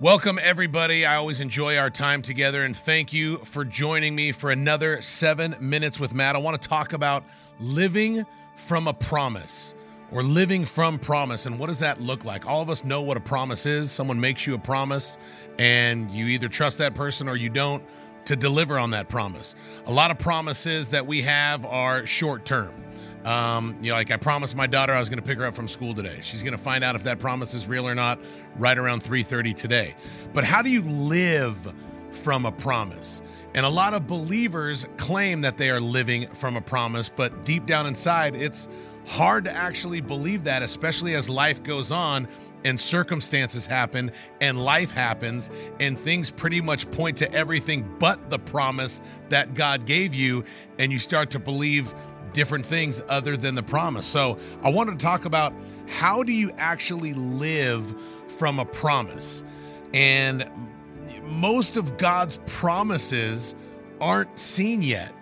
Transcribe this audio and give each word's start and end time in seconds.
Welcome, 0.00 0.38
everybody. 0.42 1.04
I 1.04 1.16
always 1.16 1.42
enjoy 1.42 1.76
our 1.76 1.90
time 1.90 2.22
together, 2.22 2.64
and 2.64 2.74
thank 2.74 3.12
you 3.12 3.36
for 3.36 3.66
joining 3.66 4.14
me 4.14 4.32
for 4.32 4.50
another 4.50 5.02
seven 5.02 5.54
minutes 5.60 6.00
with 6.00 6.14
Matt. 6.14 6.36
I 6.36 6.38
want 6.38 6.58
to 6.58 6.66
talk 6.66 6.94
about 6.94 7.22
living 7.58 8.24
from 8.54 8.88
a 8.88 8.94
promise 8.94 9.74
or 10.10 10.22
living 10.22 10.64
from 10.64 10.98
promise, 10.98 11.44
and 11.44 11.58
what 11.58 11.66
does 11.66 11.80
that 11.80 12.00
look 12.00 12.24
like? 12.24 12.48
All 12.48 12.62
of 12.62 12.70
us 12.70 12.82
know 12.82 13.02
what 13.02 13.18
a 13.18 13.20
promise 13.20 13.66
is. 13.66 13.92
Someone 13.92 14.18
makes 14.18 14.46
you 14.46 14.54
a 14.54 14.58
promise, 14.58 15.18
and 15.58 16.10
you 16.10 16.28
either 16.28 16.48
trust 16.48 16.78
that 16.78 16.94
person 16.94 17.28
or 17.28 17.36
you 17.36 17.50
don't 17.50 17.84
to 18.24 18.36
deliver 18.36 18.78
on 18.78 18.92
that 18.92 19.10
promise. 19.10 19.54
A 19.84 19.92
lot 19.92 20.10
of 20.10 20.18
promises 20.18 20.88
that 20.88 21.06
we 21.06 21.20
have 21.20 21.66
are 21.66 22.06
short 22.06 22.46
term. 22.46 22.72
Um, 23.24 23.76
you 23.82 23.90
know, 23.90 23.96
like 23.96 24.10
I 24.10 24.16
promised 24.16 24.56
my 24.56 24.66
daughter 24.66 24.92
I 24.92 25.00
was 25.00 25.08
going 25.08 25.18
to 25.18 25.24
pick 25.24 25.38
her 25.38 25.46
up 25.46 25.54
from 25.54 25.68
school 25.68 25.94
today. 25.94 26.18
She's 26.22 26.42
going 26.42 26.56
to 26.56 26.62
find 26.62 26.82
out 26.82 26.94
if 26.94 27.04
that 27.04 27.18
promise 27.18 27.54
is 27.54 27.68
real 27.68 27.86
or 27.86 27.94
not 27.94 28.18
right 28.56 28.76
around 28.76 29.02
3:30 29.02 29.54
today. 29.54 29.94
But 30.32 30.44
how 30.44 30.62
do 30.62 30.70
you 30.70 30.82
live 30.82 31.74
from 32.12 32.46
a 32.46 32.52
promise? 32.52 33.22
And 33.54 33.66
a 33.66 33.68
lot 33.68 33.94
of 33.94 34.06
believers 34.06 34.88
claim 34.96 35.40
that 35.42 35.58
they 35.58 35.70
are 35.70 35.80
living 35.80 36.26
from 36.28 36.56
a 36.56 36.60
promise, 36.60 37.08
but 37.08 37.44
deep 37.44 37.66
down 37.66 37.86
inside, 37.86 38.36
it's 38.36 38.68
hard 39.06 39.44
to 39.46 39.52
actually 39.52 40.00
believe 40.00 40.44
that, 40.44 40.62
especially 40.62 41.14
as 41.14 41.28
life 41.28 41.62
goes 41.62 41.90
on 41.90 42.28
and 42.64 42.78
circumstances 42.78 43.66
happen 43.66 44.10
and 44.40 44.62
life 44.62 44.90
happens 44.90 45.50
and 45.80 45.98
things 45.98 46.30
pretty 46.30 46.60
much 46.60 46.90
point 46.90 47.16
to 47.16 47.32
everything 47.32 47.88
but 47.98 48.30
the 48.30 48.38
promise 48.38 49.00
that 49.30 49.54
God 49.54 49.86
gave 49.86 50.14
you 50.14 50.44
and 50.78 50.92
you 50.92 50.98
start 50.98 51.30
to 51.30 51.38
believe 51.38 51.94
different 52.32 52.66
things 52.66 53.02
other 53.08 53.36
than 53.36 53.54
the 53.54 53.62
promise. 53.62 54.06
So, 54.06 54.38
I 54.62 54.70
wanted 54.70 54.98
to 54.98 55.04
talk 55.04 55.24
about 55.24 55.52
how 55.88 56.22
do 56.22 56.32
you 56.32 56.50
actually 56.56 57.14
live 57.14 57.94
from 58.28 58.58
a 58.58 58.64
promise? 58.64 59.44
And 59.92 60.48
most 61.24 61.76
of 61.76 61.96
God's 61.96 62.40
promises 62.46 63.54
aren't 64.00 64.38
seen 64.38 64.82
yet. 64.82 65.12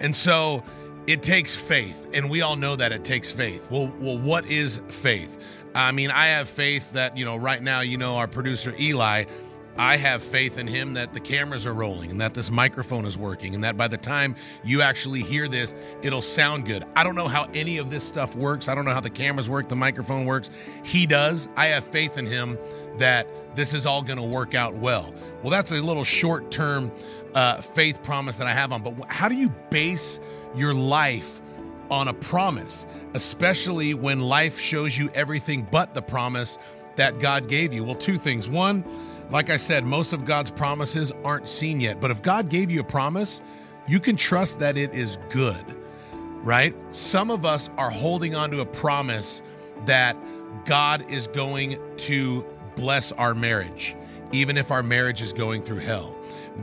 And 0.00 0.14
so 0.14 0.62
it 1.06 1.22
takes 1.22 1.54
faith, 1.54 2.10
and 2.14 2.28
we 2.28 2.42
all 2.42 2.56
know 2.56 2.76
that 2.76 2.92
it 2.92 3.04
takes 3.04 3.30
faith. 3.30 3.70
Well, 3.70 3.92
well, 4.00 4.18
what 4.18 4.46
is 4.50 4.82
faith? 4.88 5.70
I 5.74 5.92
mean, 5.92 6.10
I 6.10 6.26
have 6.26 6.48
faith 6.48 6.92
that, 6.92 7.16
you 7.16 7.24
know, 7.24 7.36
right 7.36 7.62
now, 7.62 7.80
you 7.82 7.98
know, 7.98 8.16
our 8.16 8.26
producer 8.26 8.74
Eli 8.78 9.24
I 9.78 9.96
have 9.98 10.22
faith 10.22 10.58
in 10.58 10.66
him 10.66 10.94
that 10.94 11.12
the 11.12 11.20
cameras 11.20 11.66
are 11.66 11.74
rolling 11.74 12.10
and 12.10 12.20
that 12.20 12.34
this 12.34 12.50
microphone 12.50 13.04
is 13.04 13.18
working 13.18 13.54
and 13.54 13.64
that 13.64 13.76
by 13.76 13.88
the 13.88 13.96
time 13.96 14.34
you 14.64 14.80
actually 14.80 15.20
hear 15.20 15.48
this, 15.48 15.96
it'll 16.02 16.22
sound 16.22 16.64
good. 16.64 16.84
I 16.94 17.04
don't 17.04 17.14
know 17.14 17.28
how 17.28 17.48
any 17.54 17.78
of 17.78 17.90
this 17.90 18.04
stuff 18.04 18.34
works. 18.34 18.68
I 18.68 18.74
don't 18.74 18.84
know 18.84 18.94
how 18.94 19.00
the 19.00 19.10
cameras 19.10 19.50
work, 19.50 19.68
the 19.68 19.76
microphone 19.76 20.24
works. 20.24 20.50
He 20.84 21.06
does. 21.06 21.48
I 21.56 21.66
have 21.66 21.84
faith 21.84 22.18
in 22.18 22.26
him 22.26 22.58
that 22.98 23.26
this 23.54 23.74
is 23.74 23.84
all 23.86 24.02
going 24.02 24.18
to 24.18 24.24
work 24.24 24.54
out 24.54 24.74
well. 24.74 25.12
Well, 25.42 25.50
that's 25.50 25.72
a 25.72 25.82
little 25.82 26.04
short 26.04 26.50
term 26.50 26.90
uh, 27.34 27.60
faith 27.60 28.02
promise 28.02 28.38
that 28.38 28.46
I 28.46 28.52
have 28.52 28.72
on. 28.72 28.82
But 28.82 28.94
how 29.08 29.28
do 29.28 29.36
you 29.36 29.50
base 29.70 30.20
your 30.54 30.72
life 30.72 31.40
on 31.90 32.08
a 32.08 32.14
promise, 32.14 32.86
especially 33.14 33.94
when 33.94 34.20
life 34.20 34.58
shows 34.58 34.96
you 34.96 35.10
everything 35.14 35.66
but 35.70 35.92
the 35.92 36.02
promise 36.02 36.58
that 36.96 37.20
God 37.20 37.48
gave 37.48 37.72
you? 37.74 37.84
Well, 37.84 37.94
two 37.94 38.16
things. 38.16 38.48
One, 38.48 38.84
like 39.30 39.50
I 39.50 39.56
said, 39.56 39.84
most 39.84 40.12
of 40.12 40.24
God's 40.24 40.50
promises 40.50 41.12
aren't 41.24 41.48
seen 41.48 41.80
yet, 41.80 42.00
but 42.00 42.10
if 42.10 42.22
God 42.22 42.48
gave 42.48 42.70
you 42.70 42.80
a 42.80 42.84
promise, 42.84 43.42
you 43.88 44.00
can 44.00 44.16
trust 44.16 44.60
that 44.60 44.76
it 44.76 44.92
is 44.92 45.18
good, 45.30 45.64
right? 46.44 46.74
Some 46.94 47.30
of 47.30 47.44
us 47.44 47.70
are 47.76 47.90
holding 47.90 48.34
on 48.34 48.50
to 48.52 48.60
a 48.60 48.66
promise 48.66 49.42
that 49.84 50.16
God 50.64 51.08
is 51.10 51.26
going 51.28 51.78
to 51.98 52.46
bless 52.76 53.12
our 53.12 53.34
marriage, 53.34 53.96
even 54.32 54.56
if 54.56 54.70
our 54.70 54.82
marriage 54.82 55.20
is 55.20 55.32
going 55.32 55.62
through 55.62 55.78
hell. 55.78 56.14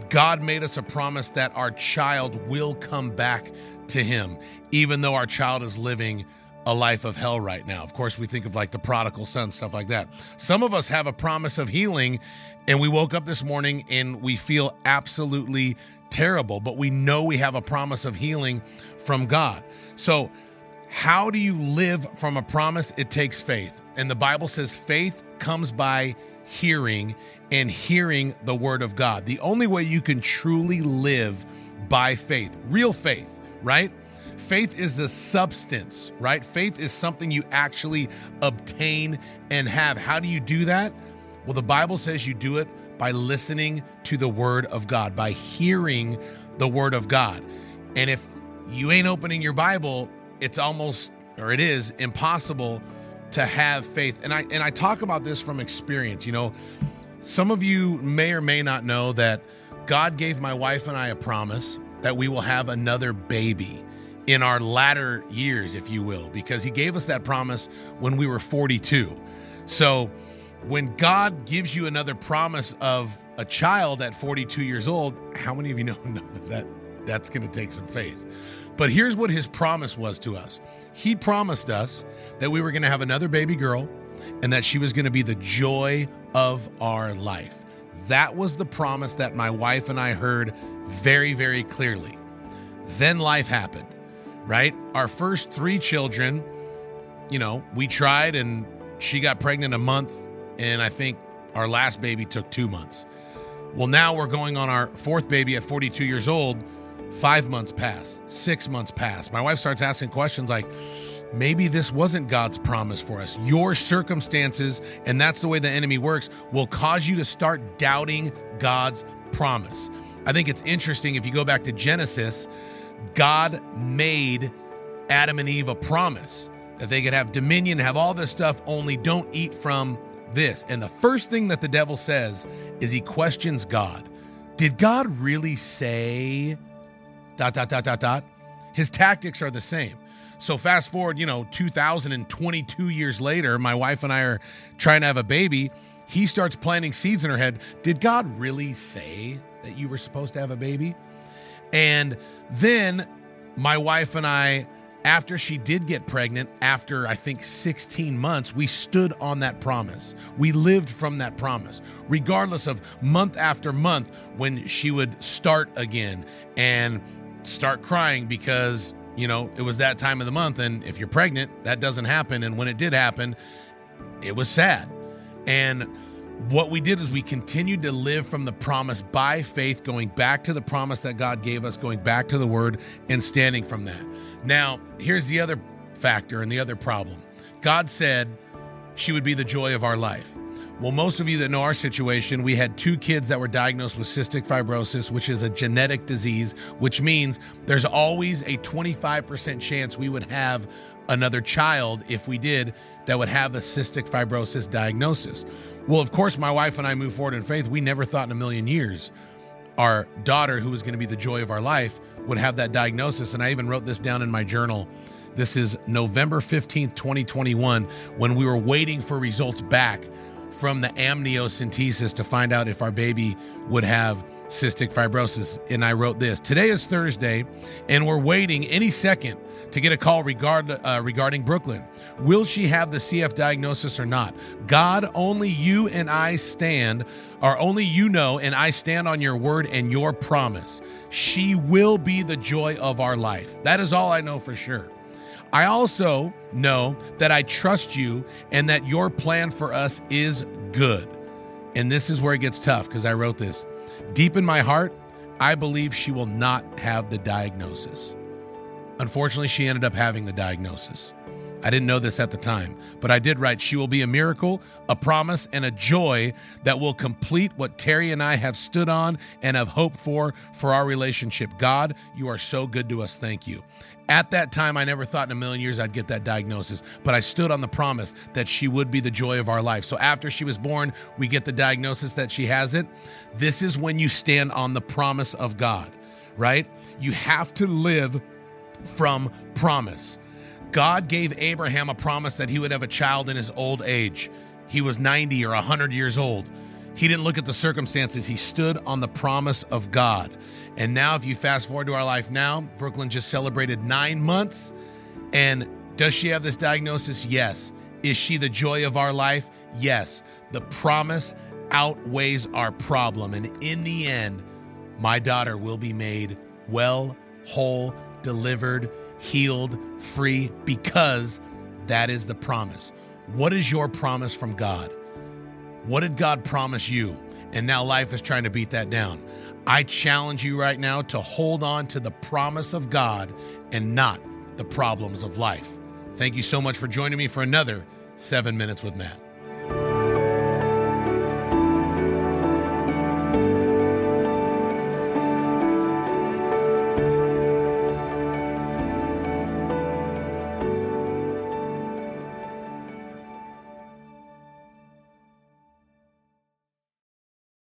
God 0.10 0.42
made 0.42 0.64
us 0.64 0.78
a 0.78 0.84
promise 0.84 1.32
that 1.32 1.56
our 1.56 1.72
child 1.72 2.48
will 2.48 2.76
come 2.76 3.10
back 3.10 3.52
to 3.88 4.04
Him, 4.04 4.38
even 4.72 5.02
though 5.02 5.16
our 5.16 5.26
child 5.26 5.64
is 5.64 5.78
living 5.78 6.26
a 6.66 6.74
life 6.74 7.06
of 7.06 7.16
hell 7.16 7.40
right 7.40 7.66
now. 7.66 7.84
Of 7.84 7.94
course, 7.94 8.18
we 8.18 8.28
think 8.28 8.46
of 8.46 8.56
like 8.56 8.72
the 8.72 8.80
prodigal 8.80 9.26
son, 9.26 9.52
stuff 9.52 9.74
like 9.74 9.88
that. 9.88 10.08
Some 10.38 10.64
of 10.64 10.74
us 10.74 10.88
have 10.90 11.08
a 11.08 11.14
promise 11.14 11.58
of 11.58 11.70
healing, 11.70 12.20
and 12.68 12.80
we 12.80 12.88
woke 12.88 13.14
up 13.14 13.26
this 13.26 13.44
morning 13.44 13.86
and 13.90 14.22
we 14.22 14.36
feel 14.36 14.76
absolutely 14.86 15.76
terrible, 16.10 16.60
but 16.60 16.78
we 16.78 16.90
know 16.90 17.26
we 17.26 17.38
have 17.38 17.56
a 17.56 17.62
promise 17.62 18.06
of 18.06 18.16
healing 18.16 18.62
from 18.98 19.26
God. 19.26 19.64
So, 19.96 20.32
how 20.90 21.32
do 21.32 21.40
you 21.40 21.56
live 21.56 22.08
from 22.16 22.38
a 22.38 22.42
promise? 22.44 22.94
It 22.98 23.10
takes 23.10 23.42
faith. 23.42 23.82
And 23.98 24.10
the 24.10 24.16
Bible 24.16 24.48
says 24.48 24.78
faith 24.78 25.24
comes 25.40 25.72
by 25.72 26.16
hearing 26.46 27.16
and 27.52 27.70
hearing 27.70 28.36
the 28.44 28.54
word 28.54 28.84
of 28.84 28.96
God. 28.96 29.26
The 29.26 29.40
only 29.40 29.66
way 29.66 29.84
you 29.84 30.02
can 30.02 30.20
truly 30.20 30.82
live 30.82 31.46
by 31.90 32.16
faith, 32.16 32.56
real 32.70 32.94
faith, 32.94 33.40
right? 33.64 33.92
Faith 34.38 34.80
is 34.80 34.98
the 34.98 35.08
substance, 35.08 36.12
right? 36.20 36.44
Faith 36.44 36.80
is 36.80 36.92
something 36.92 37.32
you 37.32 37.44
actually 37.52 38.10
obtain 38.42 39.18
and 39.52 39.68
have. 39.68 39.98
How 39.98 40.20
do 40.20 40.28
you 40.28 40.40
do 40.40 40.66
that? 40.66 40.94
Well, 41.46 41.54
the 41.54 41.64
Bible 41.64 41.98
says 41.98 42.28
you 42.28 42.34
do 42.34 42.58
it 42.58 42.68
by 42.98 43.12
listening 43.12 43.84
to 44.04 44.18
the 44.18 44.28
word 44.28 44.66
of 44.68 44.88
God, 44.88 45.16
by 45.16 45.32
hearing 45.32 46.18
the 46.58 46.68
word 46.68 46.94
of 46.94 47.08
God. 47.08 47.44
And 47.96 48.10
if 48.10 48.26
you 48.70 48.92
ain't 48.92 49.08
opening 49.08 49.42
your 49.42 49.54
Bible, 49.54 50.10
it's 50.40 50.58
almost 50.58 51.12
or 51.38 51.52
it 51.52 51.60
is 51.60 51.92
impossible 51.92 52.82
to 53.32 53.46
have 53.46 53.86
faith. 53.86 54.24
And 54.24 54.34
I 54.34 54.46
and 54.52 54.64
I 54.64 54.70
talk 54.70 55.02
about 55.02 55.24
this 55.24 55.42
from 55.42 55.60
experience, 55.60 56.26
you 56.26 56.32
know. 56.32 56.54
Some 57.22 57.52
of 57.52 57.64
you 57.64 58.02
may 58.02 58.34
or 58.34 58.42
may 58.42 58.62
not 58.62 58.84
know 58.84 59.14
that 59.14 59.42
God 59.86 60.18
gave 60.18 60.42
my 60.42 60.54
wife 60.54 60.88
and 60.88 60.98
I 60.98 61.08
a 61.08 61.16
promise 61.16 61.80
that 62.02 62.18
we 62.18 62.28
will 62.28 62.42
have 62.42 62.68
another 62.68 63.14
baby 63.14 63.84
in 64.28 64.42
our 64.42 64.60
latter 64.60 65.24
years, 65.30 65.76
if 65.76 65.90
you 65.90 66.04
will, 66.04 66.30
because 66.30 66.64
he 66.64 66.72
gave 66.72 66.96
us 66.96 67.06
that 67.08 67.24
promise 67.24 67.68
when 68.00 68.18
we 68.18 68.28
were 68.28 68.40
42. 68.40 69.16
So 69.66 70.08
when 70.68 70.96
God 70.96 71.46
gives 71.46 71.76
you 71.76 71.88
another 71.88 72.16
promise 72.16 72.76
of 72.80 73.18
a 73.38 73.46
child 73.46 74.02
at 74.02 74.16
42 74.16 74.64
years 74.64 74.88
old, 74.88 75.20
how 75.38 75.54
many 75.54 75.72
of 75.72 75.78
you 75.78 75.84
know, 75.84 75.98
know 76.06 76.22
that 76.48 76.66
that's 77.06 77.30
going 77.30 77.48
to 77.48 77.60
take 77.60 77.72
some 77.72 77.88
faith? 77.88 78.62
But 78.78 78.90
here's 78.90 79.16
what 79.16 79.30
his 79.30 79.48
promise 79.48 79.98
was 79.98 80.18
to 80.20 80.36
us 80.36 80.60
He 80.94 81.16
promised 81.16 81.70
us 81.70 82.06
that 82.40 82.50
we 82.50 82.62
were 82.62 82.72
going 82.72 82.82
to 82.84 82.90
have 82.90 83.02
another 83.02 83.28
baby 83.28 83.56
girl 83.56 83.90
and 84.42 84.54
that 84.54 84.64
she 84.64 84.78
was 84.78 84.94
going 84.94 85.06
to 85.06 85.12
be 85.12 85.22
the 85.22 85.36
joy 85.36 86.08
of 86.34 86.70
our 86.82 87.14
life. 87.14 87.66
That 88.08 88.36
was 88.36 88.58
the 88.58 88.66
promise 88.66 89.16
that 89.16 89.36
my 89.36 89.50
wife 89.50 89.90
and 89.90 90.00
I 90.00 90.14
heard 90.14 90.54
very, 90.86 91.34
very 91.34 91.64
clearly. 91.64 92.18
Then 92.98 93.20
life 93.20 93.48
happened 93.48 93.93
right? 94.46 94.74
Our 94.94 95.08
first 95.08 95.52
three 95.52 95.80
children, 95.80 96.44
you 97.30 97.40
know, 97.40 97.64
we 97.76 97.88
tried 97.88 98.36
and 98.36 98.66
she 99.00 99.20
got 99.20 99.40
pregnant 99.40 99.74
a 99.74 99.80
month, 99.80 100.14
and 100.60 100.82
I 100.82 100.90
think 100.90 101.18
our 101.56 101.68
last 101.68 102.02
baby 102.02 102.26
took 102.26 102.50
two 102.50 102.68
months. 102.68 103.06
Well, 103.76 103.88
now 103.88 104.16
we're 104.16 104.28
going 104.28 104.56
on 104.56 104.70
our 104.70 104.88
fourth 104.88 105.28
baby 105.28 105.56
at 105.56 105.64
42 105.64 106.06
years 106.06 106.28
old. 106.28 106.64
Five 107.12 107.50
months 107.50 107.72
pass, 107.72 108.22
six 108.26 108.68
months 108.70 108.92
pass. 108.92 109.32
My 109.32 109.42
wife 109.42 109.60
starts 109.60 109.82
asking 109.82 110.10
questions 110.10 110.50
like, 110.50 110.66
maybe 111.34 111.68
this 111.68 111.92
wasn't 111.92 112.28
God's 112.28 112.58
promise 112.58 113.02
for 113.02 113.20
us. 113.22 113.38
Your 113.48 113.76
circumstances, 113.76 115.00
and 115.06 115.20
that's 115.20 115.42
the 115.42 115.48
way 115.48 115.60
the 115.60 115.70
enemy 115.70 115.98
works, 115.98 116.30
will 116.52 116.68
cause 116.68 117.08
you 117.08 117.16
to 117.18 117.26
start 117.26 117.78
doubting 117.78 118.32
God's 118.60 119.06
promise. 119.32 119.90
I 120.26 120.34
think 120.34 120.48
it's 120.48 120.64
interesting 120.64 121.16
if 121.16 121.26
you 121.26 121.32
go 121.32 121.46
back 121.46 121.64
to 121.64 121.72
Genesis, 121.72 122.48
God 123.14 123.62
made 123.76 124.52
Adam 125.10 125.40
and 125.40 125.50
Eve 125.50 125.70
a 125.70 125.76
promise 125.76 126.50
that 126.78 126.90
they 126.90 127.02
could 127.02 127.14
have 127.14 127.32
dominion, 127.32 127.78
have 127.80 127.98
all 127.98 128.14
this 128.14 128.32
stuff, 128.32 128.62
only 128.66 128.98
don't 128.98 129.28
eat 129.34 129.54
from 129.54 129.98
this. 130.34 130.66
And 130.70 130.82
the 130.82 130.90
first 130.90 131.30
thing 131.30 131.48
that 131.50 131.62
the 131.62 131.68
devil 131.68 131.98
says 131.98 132.48
is 132.80 132.92
he 132.92 133.02
questions 133.02 133.66
God. 133.66 134.10
Did 134.56 134.78
God 134.78 135.08
really 135.20 135.56
say 135.56 136.58
dot 137.38 137.54
dot 137.54 137.70
dot 137.70 137.84
dot 137.84 138.00
dot? 138.00 138.24
His 138.74 138.90
tactics 138.90 139.42
are 139.42 139.52
the 139.52 139.62
same. 139.62 139.98
So 140.40 140.58
fast 140.58 140.92
forward, 140.92 141.18
you 141.18 141.26
know, 141.26 141.46
2022 141.52 142.90
years 142.90 143.22
later, 143.22 143.58
my 143.60 143.76
wife 143.76 144.04
and 144.04 144.12
I 144.12 144.24
are 144.24 144.40
trying 144.78 145.02
to 145.02 145.08
have 145.08 145.18
a 145.18 145.24
baby. 145.24 145.70
He 146.08 146.26
starts 146.26 146.56
planting 146.56 146.92
seeds 146.92 147.24
in 147.24 147.32
her 147.32 147.38
head. 147.38 147.60
Did 147.82 148.02
God 148.02 148.26
really 148.38 148.74
say 148.74 149.40
that 149.62 149.78
you 149.78 149.88
were 149.88 149.98
supposed 149.98 150.34
to 150.34 150.40
have 150.40 150.52
a 150.52 150.58
baby? 150.58 150.96
And 151.74 152.16
then 152.52 153.06
my 153.58 153.78
wife 153.78 154.16
and 154.16 154.26
I, 154.26 154.68
after 155.06 155.38
she 155.38 155.58
did 155.58 155.86
get 155.86 156.08
pregnant, 156.08 156.50
after 156.62 157.08
I 157.08 157.16
think 157.16 157.44
16 157.44 158.18
months, 158.18 158.56
we 158.56 158.68
stood 158.68 159.14
on 159.20 159.40
that 159.40 159.60
promise. 159.60 160.16
We 160.38 160.54
lived 160.54 160.90
from 160.90 161.18
that 161.18 161.36
promise, 161.38 161.82
regardless 162.08 162.68
of 162.68 162.82
month 163.04 163.38
after 163.38 163.74
month 163.74 164.16
when 164.38 164.66
she 164.68 164.92
would 164.92 165.22
start 165.22 165.70
again 165.76 166.24
and 166.56 167.02
start 167.42 167.82
crying 167.82 168.28
because, 168.28 168.94
you 169.18 169.28
know, 169.28 169.50
it 169.58 169.62
was 169.62 169.80
that 169.80 170.00
time 170.00 170.22
of 170.22 170.26
the 170.26 170.32
month. 170.32 170.60
And 170.60 170.84
if 170.86 171.00
you're 171.00 171.10
pregnant, 171.10 171.66
that 171.66 171.82
doesn't 171.82 172.06
happen. 172.06 172.44
And 172.44 172.58
when 172.58 172.70
it 172.70 172.78
did 172.78 172.94
happen, 172.94 173.36
it 174.22 174.36
was 174.36 174.48
sad. 174.48 174.88
And 175.46 175.90
what 176.50 176.70
we 176.70 176.82
did 176.82 177.00
is 177.00 177.12
we 177.12 177.22
continued 177.22 177.82
to 177.84 177.92
live 177.92 178.28
from 178.28 178.46
the 178.46 178.52
promise 178.52 179.02
by 179.02 179.42
faith, 179.42 179.84
going 179.84 180.10
back 180.10 180.44
to 180.46 180.54
the 180.54 180.62
promise 180.62 181.02
that 181.02 181.18
God 181.18 181.42
gave 181.42 181.64
us, 181.64 181.78
going 181.78 182.00
back 182.00 182.28
to 182.30 182.38
the 182.38 182.48
word 182.48 182.80
and 183.10 183.24
standing 183.24 183.64
from 183.64 183.86
that. 183.86 184.06
Now, 184.44 184.80
here's 185.00 185.28
the 185.28 185.40
other 185.40 185.60
factor 185.94 186.42
and 186.42 186.52
the 186.52 186.60
other 186.60 186.76
problem 186.76 187.22
God 187.62 187.90
said 187.90 188.28
she 188.96 189.12
would 189.12 189.24
be 189.24 189.34
the 189.34 189.44
joy 189.44 189.74
of 189.76 189.84
our 189.84 189.96
life. 189.96 190.36
Well, 190.80 190.92
most 190.92 191.20
of 191.20 191.30
you 191.30 191.38
that 191.38 191.52
know 191.52 191.62
our 191.62 191.74
situation, 191.74 192.42
we 192.42 192.56
had 192.56 192.78
two 192.78 192.98
kids 192.98 193.28
that 193.30 193.40
were 193.40 193.48
diagnosed 193.48 193.98
with 193.98 194.08
cystic 194.08 194.46
fibrosis, 194.46 195.12
which 195.12 195.30
is 195.30 195.44
a 195.44 195.50
genetic 195.50 196.06
disease, 196.06 196.54
which 196.80 197.00
means 197.00 197.40
there's 197.66 197.86
always 197.86 198.42
a 198.44 198.58
25% 198.58 199.62
chance 199.62 199.98
we 199.98 200.10
would 200.10 200.30
have 200.32 200.68
another 201.10 201.42
child 201.42 202.04
if 202.10 202.28
we 202.28 202.38
did 202.38 202.74
that 203.06 203.18
would 203.18 203.30
have 203.30 203.54
a 203.56 203.60
cystic 203.60 204.10
fibrosis 204.10 204.70
diagnosis. 204.70 205.46
Well, 205.88 206.02
of 206.02 206.12
course, 206.12 206.38
my 206.38 206.50
wife 206.50 206.80
and 206.80 206.88
I 206.88 206.96
moved 206.96 207.16
forward 207.16 207.36
in 207.36 207.44
faith. 207.44 207.68
We 207.68 207.80
never 207.80 208.04
thought 208.04 208.28
in 208.28 208.32
a 208.32 208.36
million 208.36 208.68
years 208.68 209.12
our 209.78 210.08
daughter, 210.24 210.60
who 210.60 210.72
was 210.72 210.82
going 210.82 210.94
to 210.94 211.00
be 211.00 211.06
the 211.06 211.16
joy 211.16 211.42
of 211.42 211.52
our 211.52 211.62
life, 211.62 212.00
would 212.28 212.38
have 212.38 212.56
that 212.56 212.72
diagnosis. 212.72 213.36
And 213.36 213.44
I 213.44 213.52
even 213.52 213.68
wrote 213.68 213.86
this 213.86 214.00
down 214.00 214.22
in 214.22 214.32
my 214.32 214.44
journal. 214.44 214.88
This 215.36 215.56
is 215.56 215.78
November 215.88 216.40
15th, 216.40 216.96
2021, 216.96 217.84
when 218.18 218.36
we 218.36 218.46
were 218.46 218.58
waiting 218.58 219.02
for 219.02 219.18
results 219.18 219.62
back 219.62 220.04
from 220.54 220.82
the 220.82 220.90
amniocentesis 220.90 222.14
to 222.16 222.24
find 222.24 222.54
out 222.54 222.68
if 222.68 222.82
our 222.82 222.92
baby 222.92 223.36
would 223.70 223.84
have 223.84 224.24
cystic 224.48 224.94
fibrosis. 224.94 225.60
And 225.72 225.84
I 225.84 225.94
wrote 225.94 226.20
this 226.20 226.40
Today 226.40 226.70
is 226.70 226.86
Thursday, 226.86 227.46
and 227.90 228.06
we're 228.06 228.20
waiting 228.20 228.66
any 228.66 228.90
second 228.90 229.40
to 229.72 229.82
get 229.82 229.92
a 229.92 229.98
call 229.98 230.24
regard, 230.24 230.70
uh, 230.70 231.02
regarding 231.04 231.42
Brooklyn. 231.42 231.84
Will 232.20 232.46
she 232.46 232.68
have 232.68 232.92
the 232.92 233.00
CF 233.00 233.34
diagnosis 233.34 234.00
or 234.00 234.06
not? 234.06 234.36
God, 234.68 235.06
only 235.16 235.50
you 235.50 235.88
and 235.90 236.10
I 236.10 236.36
stand, 236.36 237.06
or 237.42 237.58
only 237.60 237.84
you 237.84 238.08
know, 238.10 238.38
and 238.38 238.54
I 238.54 238.70
stand 238.70 239.08
on 239.08 239.20
your 239.20 239.36
word 239.36 239.68
and 239.72 239.92
your 239.92 240.14
promise. 240.14 240.82
She 241.10 241.56
will 241.56 241.98
be 241.98 242.22
the 242.22 242.38
joy 242.38 242.76
of 242.80 243.00
our 243.00 243.18
life. 243.18 243.62
That 243.64 243.80
is 243.80 243.94
all 243.94 244.12
I 244.12 244.22
know 244.22 244.38
for 244.38 244.54
sure. 244.54 244.90
I 245.54 245.66
also 245.66 246.34
know 246.52 246.98
that 247.20 247.32
I 247.32 247.44
trust 247.44 247.96
you 247.96 248.26
and 248.52 248.68
that 248.70 248.88
your 248.88 249.10
plan 249.12 249.52
for 249.52 249.72
us 249.72 250.02
is 250.10 250.48
good. 250.72 251.08
And 251.76 251.92
this 251.92 252.10
is 252.10 252.22
where 252.22 252.34
it 252.34 252.42
gets 252.42 252.58
tough 252.58 252.88
because 252.88 253.06
I 253.06 253.14
wrote 253.14 253.38
this. 253.38 253.66
Deep 254.14 254.36
in 254.36 254.44
my 254.44 254.60
heart, 254.62 254.98
I 255.40 255.54
believe 255.54 255.94
she 255.94 256.12
will 256.12 256.26
not 256.26 256.80
have 256.80 257.12
the 257.12 257.20
diagnosis. 257.20 258.16
Unfortunately, 259.00 259.48
she 259.48 259.68
ended 259.68 259.84
up 259.84 259.94
having 259.94 260.26
the 260.26 260.34
diagnosis. 260.34 261.14
I 261.64 261.70
didn't 261.70 261.88
know 261.88 262.00
this 262.00 262.20
at 262.20 262.30
the 262.30 262.38
time, 262.38 262.76
but 263.00 263.10
I 263.10 263.20
did 263.20 263.40
write, 263.40 263.62
She 263.62 263.76
will 263.76 263.88
be 263.88 264.02
a 264.02 264.08
miracle, 264.08 264.62
a 264.90 264.96
promise, 264.96 265.48
and 265.54 265.64
a 265.64 265.72
joy 265.72 266.34
that 266.64 266.80
will 266.80 266.94
complete 266.94 267.52
what 267.56 267.78
Terry 267.78 268.12
and 268.12 268.22
I 268.22 268.36
have 268.36 268.58
stood 268.58 268.90
on 268.90 269.18
and 269.42 269.56
have 269.56 269.70
hoped 269.70 269.98
for 269.98 270.34
for 270.54 270.74
our 270.74 270.86
relationship. 270.86 271.58
God, 271.58 271.96
you 272.16 272.28
are 272.28 272.38
so 272.38 272.68
good 272.68 272.90
to 272.90 273.02
us. 273.02 273.18
Thank 273.18 273.48
you. 273.48 273.64
At 274.10 274.32
that 274.32 274.52
time, 274.52 274.76
I 274.76 274.84
never 274.84 275.06
thought 275.06 275.30
in 275.30 275.32
a 275.32 275.36
million 275.36 275.62
years 275.62 275.80
I'd 275.80 275.94
get 275.94 276.10
that 276.10 276.26
diagnosis, 276.26 276.84
but 277.04 277.14
I 277.14 277.22
stood 277.22 277.52
on 277.52 277.62
the 277.62 277.68
promise 277.70 278.14
that 278.34 278.48
she 278.50 278.68
would 278.68 278.92
be 278.92 279.00
the 279.00 279.10
joy 279.10 279.40
of 279.40 279.48
our 279.48 279.62
life. 279.62 279.86
So 279.86 279.98
after 279.98 280.30
she 280.30 280.44
was 280.44 280.58
born, 280.58 280.92
we 281.18 281.28
get 281.28 281.46
the 281.46 281.54
diagnosis 281.54 282.14
that 282.16 282.30
she 282.30 282.46
has 282.48 282.76
it. 282.76 282.86
This 283.36 283.62
is 283.62 283.78
when 283.78 284.00
you 284.00 284.10
stand 284.10 284.52
on 284.52 284.74
the 284.74 284.82
promise 284.82 285.34
of 285.36 285.56
God, 285.56 285.90
right? 286.36 286.68
You 287.00 287.14
have 287.14 287.54
to 287.56 287.68
live 287.68 288.22
from 288.84 289.32
promise. 289.56 290.20
God 290.74 291.08
gave 291.08 291.34
Abraham 291.38 291.90
a 291.90 291.96
promise 291.96 292.38
that 292.38 292.50
he 292.50 292.58
would 292.58 292.72
have 292.72 292.82
a 292.82 292.88
child 292.88 293.30
in 293.30 293.36
his 293.36 293.52
old 293.52 293.84
age. 293.84 294.32
He 294.68 294.82
was 294.82 294.98
90 294.98 295.46
or 295.46 295.52
100 295.52 295.94
years 295.94 296.18
old. 296.18 296.50
He 296.96 297.08
didn't 297.08 297.24
look 297.24 297.38
at 297.38 297.46
the 297.46 297.54
circumstances, 297.54 298.26
he 298.26 298.36
stood 298.36 298.78
on 298.86 299.00
the 299.00 299.08
promise 299.08 299.64
of 299.64 299.92
God. 299.92 300.36
And 300.76 300.94
now, 300.94 301.16
if 301.16 301.26
you 301.26 301.36
fast 301.36 301.68
forward 301.68 301.88
to 301.88 301.94
our 301.94 302.04
life 302.04 302.32
now, 302.32 302.62
Brooklyn 302.78 303.10
just 303.10 303.30
celebrated 303.30 303.84
nine 303.84 304.20
months. 304.20 304.74
And 305.32 305.70
does 305.96 306.16
she 306.16 306.30
have 306.30 306.42
this 306.42 306.56
diagnosis? 306.56 307.26
Yes. 307.26 307.72
Is 308.02 308.18
she 308.18 308.38
the 308.38 308.50
joy 308.50 308.86
of 308.86 308.98
our 308.98 309.14
life? 309.14 309.50
Yes. 309.78 310.24
The 310.52 310.62
promise 310.62 311.36
outweighs 311.70 312.48
our 312.54 312.72
problem. 312.72 313.36
And 313.36 313.46
in 313.64 313.84
the 313.84 314.08
end, 314.08 314.42
my 315.00 315.20
daughter 315.20 315.56
will 315.56 315.78
be 315.78 315.94
made 315.94 316.36
well, 316.68 317.16
whole, 317.46 317.94
delivered, 318.24 318.90
healed, 319.24 319.78
free, 320.00 320.52
because 320.66 321.40
that 321.88 322.10
is 322.10 322.28
the 322.28 322.36
promise. 322.36 322.92
What 323.34 323.54
is 323.54 323.72
your 323.72 323.88
promise 323.88 324.34
from 324.34 324.54
God? 324.54 324.92
What 325.86 326.02
did 326.02 326.18
God 326.18 326.44
promise 326.44 326.90
you? 326.90 327.18
And 327.54 327.66
now 327.66 327.84
life 327.84 328.14
is 328.14 328.22
trying 328.22 328.44
to 328.44 328.50
beat 328.50 328.72
that 328.72 328.90
down. 328.90 329.22
I 329.66 329.84
challenge 329.84 330.44
you 330.44 330.60
right 330.60 330.80
now 330.80 331.04
to 331.04 331.20
hold 331.20 331.64
on 331.64 331.88
to 331.88 332.00
the 332.00 332.12
promise 332.12 332.74
of 332.74 332.90
God 332.90 333.34
and 333.72 333.96
not 333.96 334.20
the 334.58 334.66
problems 334.66 335.24
of 335.24 335.38
life. 335.38 335.70
Thank 336.16 336.36
you 336.36 336.44
so 336.44 336.62
much 336.62 336.78
for 336.78 336.88
joining 336.88 337.18
me 337.18 337.28
for 337.28 337.44
another 337.44 337.86
seven 338.16 338.58
minutes 338.58 338.84
with 338.84 338.96
Matt. 338.96 339.20